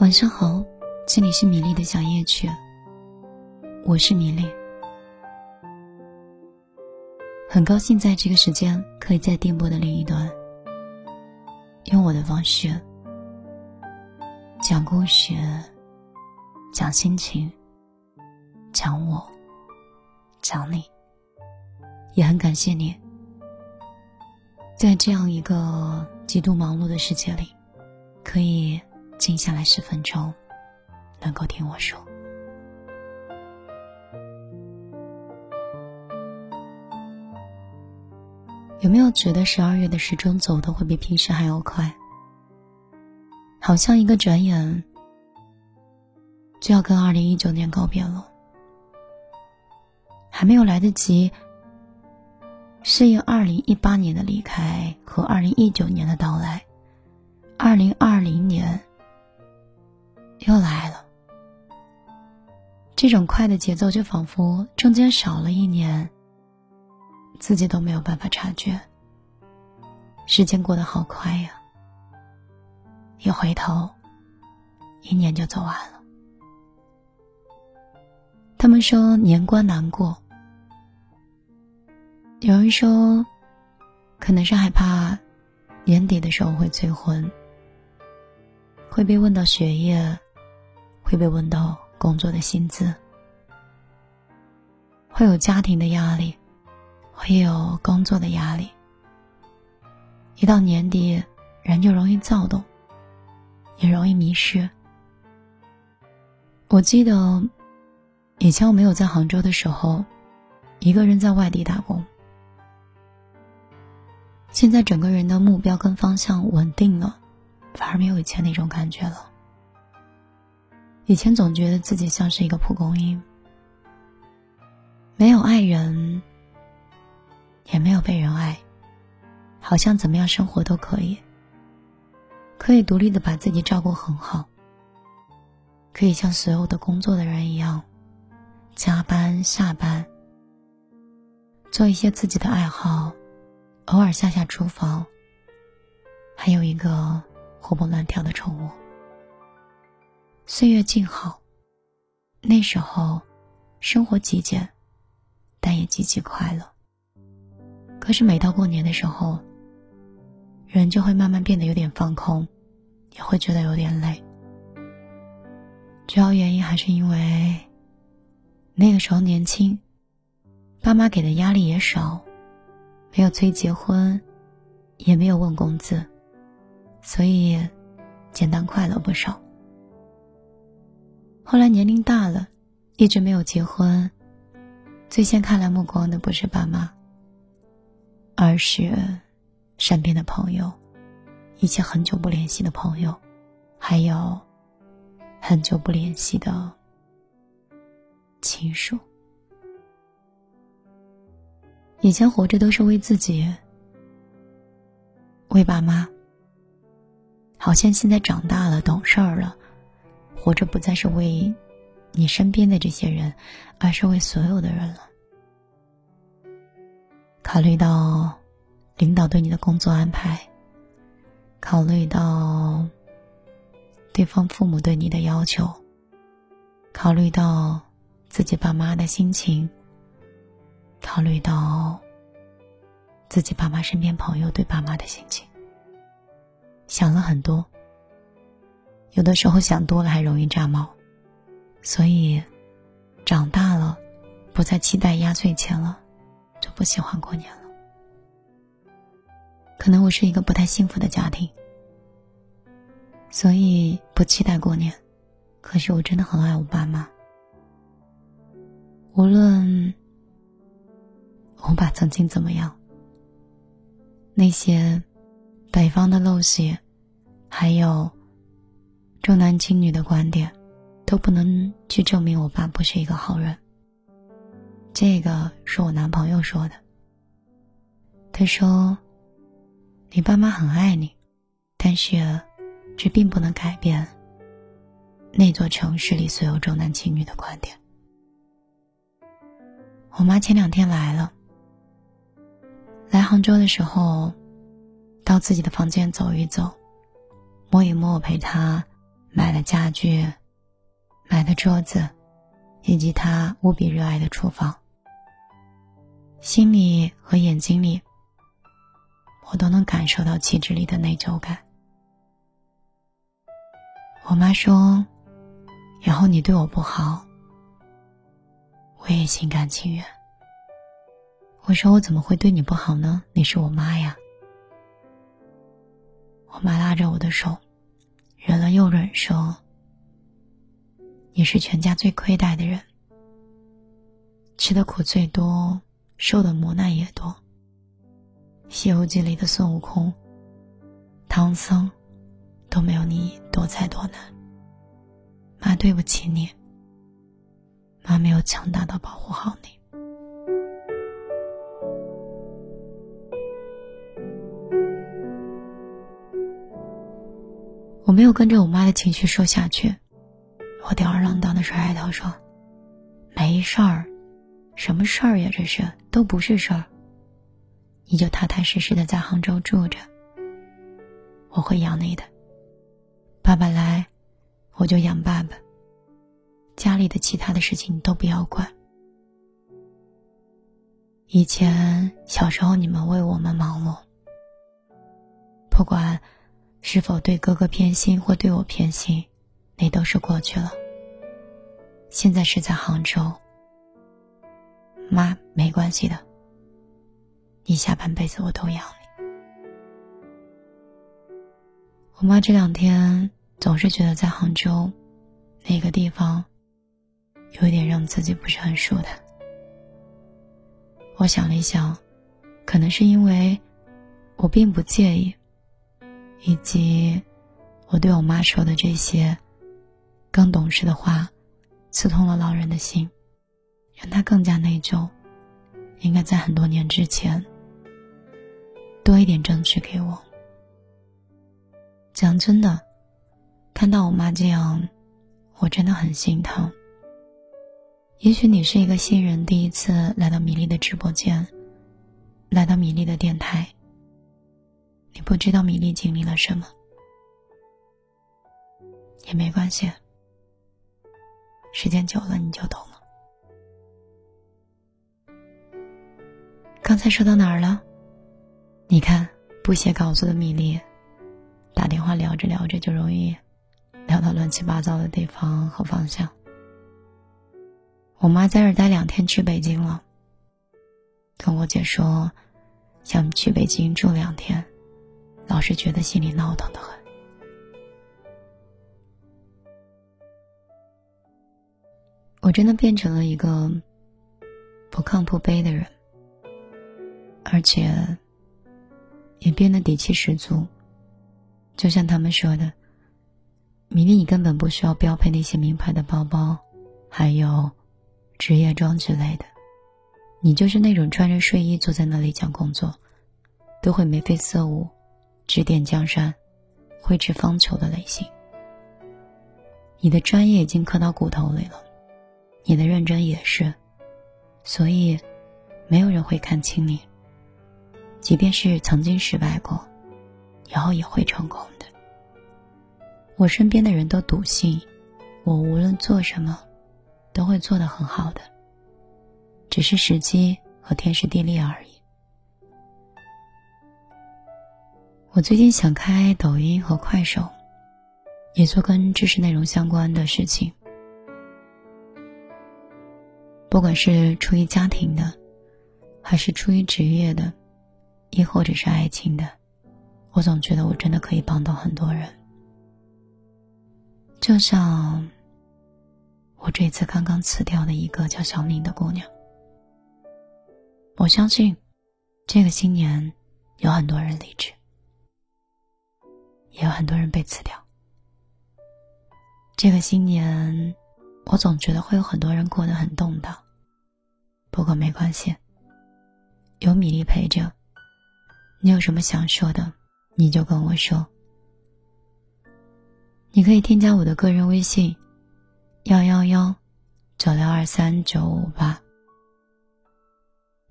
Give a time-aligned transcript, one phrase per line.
[0.00, 0.64] 晚上好，
[1.06, 2.48] 这里是米粒的小夜曲，
[3.84, 4.50] 我是米粒，
[7.50, 10.26] 很高兴在这个时间可以在电波的另一端，
[11.92, 12.74] 用我的方式
[14.62, 15.34] 讲故事、
[16.72, 17.52] 讲心情、
[18.72, 19.22] 讲我、
[20.40, 20.82] 讲你，
[22.14, 22.96] 也很感谢你，
[24.74, 27.54] 在这样一个极度忙碌的世界里，
[28.24, 28.80] 可以。
[29.20, 30.32] 静下来十分钟，
[31.20, 32.00] 能够听我说。
[38.80, 41.94] 有没有觉得十二月的时钟走的会比平时还要快？
[43.60, 44.82] 好像一个转眼
[46.62, 48.26] 就要跟二零一九年告别了，
[50.30, 51.30] 还没有来得及
[52.82, 56.64] 适应二零一八年的离开和二零一九年的到来，
[57.58, 58.80] 二零二零年。
[60.46, 61.04] 又来了，
[62.96, 66.08] 这种快的节奏就仿佛中间少了一年，
[67.38, 68.80] 自己都没有办法察觉。
[70.26, 71.50] 时间过得好快呀，
[73.18, 73.90] 一回头，
[75.02, 76.00] 一年就走完了。
[78.56, 80.16] 他们说年关难过，
[82.40, 83.26] 有人说，
[84.18, 85.18] 可能是害怕
[85.84, 87.30] 年底的时候会催婚，
[88.90, 90.18] 会被问到学业。
[91.10, 92.94] 会被问到工作的薪资，
[95.08, 96.36] 会有家庭的压力，
[97.12, 98.70] 会有工作的压力。
[100.36, 101.20] 一到年底，
[101.64, 102.62] 人就容易躁动，
[103.78, 104.70] 也容易迷失。
[106.68, 107.42] 我记得
[108.38, 110.04] 以前我没有在杭州的时候，
[110.78, 112.04] 一个人在外地打工。
[114.52, 117.18] 现在整个人的目标跟方向稳定了，
[117.74, 119.29] 反而没有以前那种感觉了。
[121.10, 123.20] 以前总觉得自己像是一个蒲公英，
[125.16, 126.22] 没有爱人，
[127.72, 128.56] 也没有被人爱，
[129.58, 131.18] 好像怎么样生活都可以，
[132.58, 134.48] 可以独立的把自己照顾很好，
[135.92, 137.82] 可以像所有的工作的人一样，
[138.76, 140.06] 加班下班，
[141.72, 143.10] 做一些自己的爱好，
[143.86, 145.04] 偶尔下下厨房，
[146.36, 147.20] 还有一个
[147.60, 148.70] 活蹦乱跳的宠物。
[150.52, 151.40] 岁月静好，
[152.40, 153.22] 那时候，
[153.78, 154.68] 生活极简，
[155.60, 156.68] 但也极其快乐。
[158.00, 159.38] 可是每到过年的时候，
[160.66, 162.48] 人就会慢慢变得有点放空，
[163.12, 164.24] 也会觉得有点累。
[166.08, 167.56] 主要原因还是因为
[168.74, 169.78] 那个时候年轻，
[170.82, 172.24] 爸妈给的压力也少，
[173.16, 174.20] 没有催结婚，
[174.96, 176.04] 也没有问工资，
[177.00, 177.56] 所以
[178.32, 179.40] 简单快乐不少。
[181.50, 182.46] 后来年龄大了，
[182.96, 184.08] 一直没有结婚。
[185.08, 186.88] 最先看来目光的不是爸妈，
[188.36, 188.96] 而是
[189.76, 190.72] 身边的朋友，
[191.58, 193.12] 以前很久不联系的朋友，
[193.80, 194.40] 还有
[195.40, 196.72] 很久不联系的
[198.40, 198.96] 亲属。
[202.00, 203.52] 以前活着都是为自己，
[205.48, 206.08] 为爸妈。
[207.58, 209.56] 好像现在长大了，懂事儿了。
[210.42, 211.54] 活着不再是为
[212.12, 213.34] 你身边的这些人，
[213.78, 215.00] 而是为所有的人了。
[217.42, 218.38] 考虑到
[218.96, 220.40] 领导对你的工作安排，
[221.60, 222.86] 考虑到
[224.14, 225.70] 对方父母对你的要求，
[226.90, 227.78] 考虑到
[228.30, 229.68] 自己爸妈的心情，
[231.02, 232.00] 考虑到
[233.28, 235.46] 自己爸妈身边朋友对爸妈的心情，
[236.86, 237.62] 想了很多。
[239.12, 240.88] 有的时候想多了还容易炸毛，
[241.82, 242.40] 所以
[243.24, 243.98] 长大了，
[244.52, 245.98] 不再期待压岁钱了，
[246.60, 247.62] 就不喜欢过年了。
[249.78, 251.48] 可能我是一个不太幸福的家庭，
[253.30, 254.94] 所以不期待过年。
[255.60, 257.08] 可是我真的很爱我爸妈，
[259.14, 259.92] 无论
[261.56, 262.78] 我爸曾经怎么样，
[264.34, 265.02] 那些
[265.72, 266.78] 北方的陋习，
[267.48, 268.08] 还有。
[269.22, 270.50] 重男轻女的观点，
[271.04, 273.56] 都不能去证明我爸不是一个好人。
[274.94, 276.74] 这个是我男朋友说的。
[278.32, 278.96] 他说
[280.10, 281.14] ：“你爸妈很爱你，
[281.76, 282.40] 但是
[282.96, 284.08] 这并不能改变
[285.32, 287.76] 那座城市里所有重男轻女的观点。”
[290.16, 291.30] 我妈前两天来了，
[293.10, 294.32] 来杭州的时候，
[295.24, 296.72] 到自己的房间走一走，
[297.70, 298.82] 摸一摸我陪她。
[299.32, 300.26] 买了家具，
[301.28, 302.08] 买了桌子，
[302.82, 304.76] 以及他无比热爱的厨房。
[306.40, 308.02] 心里和眼睛里，
[309.50, 311.58] 我都能感受到气质里的内疚感。
[314.24, 315.06] 我妈说
[316.04, 317.24] ：“以后你对我不好，
[318.98, 320.04] 我也心甘情愿。”
[321.66, 323.22] 我说：“我怎么会对你不好呢？
[323.32, 324.16] 你是我妈呀。”
[326.52, 327.56] 我妈拉着我的手，
[328.40, 329.54] 忍了又忍，说
[331.34, 332.80] ：“你是全家最亏待的人，
[334.56, 335.78] 吃的苦最多，
[336.16, 337.26] 受的磨难也多。
[338.70, 340.10] 《西游记》里的孙悟空、
[341.28, 341.88] 唐僧
[342.70, 344.34] 都没有你多灾多难。
[345.58, 346.48] 妈，对不起你。
[348.02, 349.68] 妈没有强大到保护好你。”
[358.10, 359.94] 我没有跟着我妈的情绪说下去，
[360.82, 362.34] 我吊儿郎当的甩甩头说
[363.36, 364.04] ：“没事儿，
[364.74, 365.48] 什么事儿呀？
[365.52, 366.86] 这是都不是事儿。
[368.06, 369.96] 你就踏踏实实的在杭州住着，
[371.50, 372.24] 我会养你的。
[373.42, 374.04] 爸爸来，
[374.74, 375.50] 我就养爸爸。
[376.74, 378.66] 家里的其他的事情你都不要管。
[381.28, 383.96] 以前小时候你们为我们忙碌，
[385.70, 386.20] 不管。”
[386.82, 389.24] 是否对哥哥偏心或对我偏心，
[389.76, 390.72] 那都是过去了。
[392.08, 393.32] 现在是在杭州，
[395.10, 396.18] 妈没关系的。
[397.64, 399.24] 你下半辈子我都养你。
[402.16, 404.90] 我妈这两天总是觉得在杭州，
[405.66, 406.44] 那个地方，
[407.60, 409.18] 有一点让自己不是很舒坦。
[411.16, 411.96] 我想了一想，
[412.64, 413.60] 可能是因为
[414.36, 415.34] 我并不介意。
[416.42, 417.22] 以及
[417.88, 419.36] 我对我妈说的这些
[420.30, 421.30] 更懂事的话，
[421.90, 423.10] 刺痛了老人的心，
[423.94, 425.08] 让他更加内疚。
[426.00, 427.44] 应该在很多年之前
[429.04, 430.18] 多一点争取给我。
[432.14, 432.80] 讲真的，
[433.74, 434.88] 看到我妈这样，
[435.58, 436.72] 我真的很心疼。
[438.20, 441.46] 也许你是一个新人，第一次来到米粒的直播间，
[442.48, 443.68] 来到米粒的电台。
[445.24, 446.66] 不知道米粒经历了什么，
[449.26, 449.90] 也没关系。
[451.72, 453.00] 时间久了你就懂了。
[456.82, 457.80] 刚才说到哪儿了？
[458.88, 459.28] 你看，
[459.62, 460.80] 不写稿子的米粒，
[461.74, 463.36] 打电话聊着聊着就容易
[464.08, 466.28] 聊到乱七八糟的地方和方向。
[468.18, 470.02] 我妈在这待两天，去北京了，
[471.38, 472.32] 跟我姐说
[473.04, 474.66] 想去北京住两天。
[475.50, 476.96] 老是觉得心里闹腾的很。
[482.40, 483.68] 我真的变成了一个
[484.92, 485.84] 不亢不卑的人，
[487.44, 488.16] 而且
[489.40, 490.64] 也变得底气十足。
[491.76, 492.72] 就像他们说的，
[493.88, 496.56] 明明，你根本不需要标配那些名牌的包包，
[497.08, 497.68] 还有
[498.38, 499.44] 职业装之类的，
[500.40, 502.94] 你就是那种穿着睡衣坐在那里讲工作，
[503.82, 504.88] 都会眉飞色舞。
[505.52, 506.32] 指点江山，
[507.02, 508.24] 挥斥方遒的类型。
[509.98, 511.82] 你的专业已经刻到骨头里了，
[512.62, 513.74] 你的认真也是，
[514.62, 515.18] 所以
[515.88, 517.00] 没有人会看轻你。
[518.20, 519.84] 即便是曾经失败过，
[520.68, 521.86] 以后也会成功的。
[523.34, 524.80] 我身边的人都笃信，
[525.42, 526.60] 我无论做什么，
[527.32, 528.40] 都会做得很好的，
[529.68, 531.89] 只是时机和天时地利而已。
[535.40, 537.48] 我最近想开抖音和快手，
[538.52, 540.70] 也做跟知识内容相关的事情。
[543.70, 545.32] 不管是出于家庭的，
[546.20, 547.54] 还是出于职业的，
[548.28, 549.48] 亦或者是爱情的，
[550.32, 552.28] 我总觉得我真的可以帮到很多人。
[554.42, 555.26] 就像
[556.58, 559.26] 我这次刚刚辞掉的一个叫小敏的姑娘，
[561.16, 561.74] 我相信
[562.46, 563.32] 这个新年
[563.78, 564.70] 有很多人离职。
[566.72, 567.74] 也有很多人被辞掉。
[569.76, 570.94] 这个新年，
[571.46, 573.56] 我总觉得会有很多人过得很动荡。
[574.70, 575.56] 不过没关系，
[576.78, 577.72] 有米粒陪着。
[578.80, 579.92] 你有什么想说的，
[580.36, 581.26] 你就跟我说。
[583.52, 585.16] 你可以添加我的个人微信：
[586.04, 586.74] 幺幺幺
[587.36, 589.00] 九六二三九五八。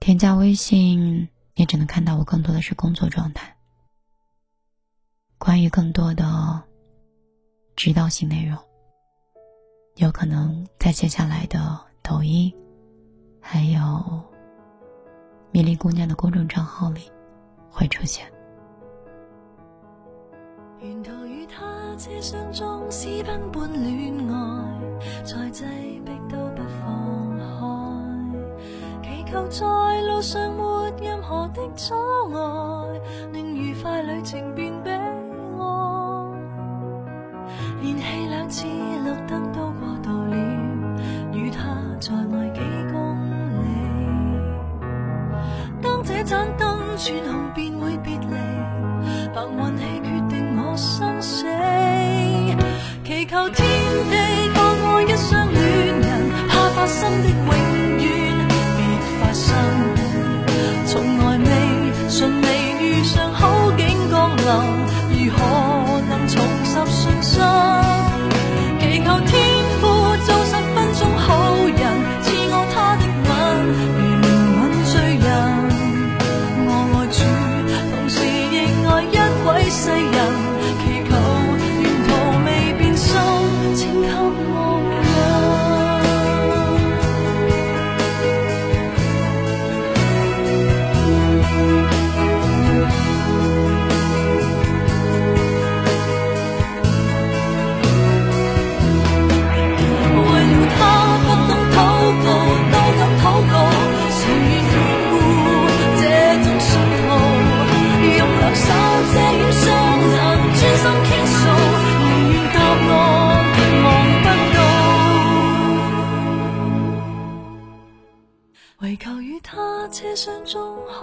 [0.00, 3.56] 添加微信，你只能看到我更多的是工作状态。
[5.44, 6.62] 关于更多的
[7.74, 8.56] 指导性内容，
[9.96, 11.58] 有可能在接下来的
[12.00, 12.54] 抖音，
[13.40, 13.80] 还有
[15.50, 17.10] 米粒姑娘的公众账号里
[17.68, 18.24] 会出现。
[20.80, 24.80] 沿途与他车厢中私奔般恋爱，
[25.24, 25.64] 再挤
[26.06, 27.36] 逼都不放
[29.02, 31.94] 开，祈求在路上没任何的阻
[32.32, 33.00] 碍，
[33.32, 34.92] 令愉快旅程变悲
[38.52, 40.36] 次绿灯都过度了，
[41.32, 41.58] 与他
[41.98, 42.60] 再爱几
[42.92, 43.16] 公
[43.56, 43.64] 里，
[45.80, 48.36] 当这盏灯转红便会别离，
[49.32, 50.76] 凭运气决定我。
[50.76, 51.46] 生死，
[53.04, 53.64] 祈求天
[54.10, 54.16] 地
[54.54, 55.60] 放过一双恋
[56.00, 57.48] 人，怕发生的永
[58.00, 58.06] 远
[58.76, 58.80] 别
[59.18, 59.48] 发生。
[60.86, 61.46] 从来未
[62.10, 62.46] 顺利
[62.82, 63.80] 遇上好景
[64.10, 64.44] 降临，
[65.24, 65.40] 如何
[66.10, 67.81] 能重拾信心？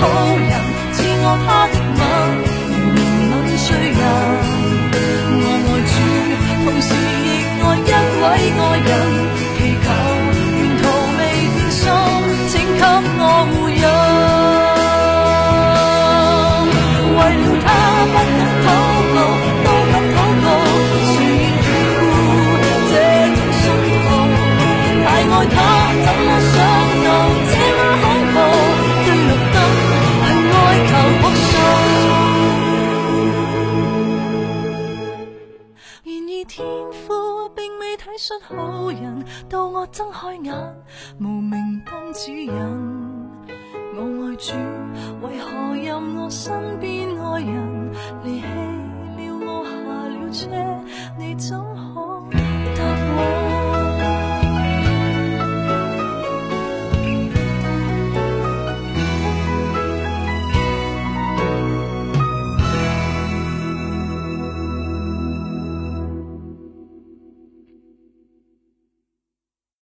[0.00, 0.36] 好。
[0.36, 0.50] 人，
[0.92, 1.68] 赐我他
[40.30, 40.54] 开眼，
[41.18, 42.52] 无明灯指引。
[43.96, 44.54] 我爱主，
[45.26, 47.90] 为何任我身边爱人。
[48.22, 49.70] 离弃了我下
[50.06, 50.46] 了车？
[51.18, 51.89] 你怎可？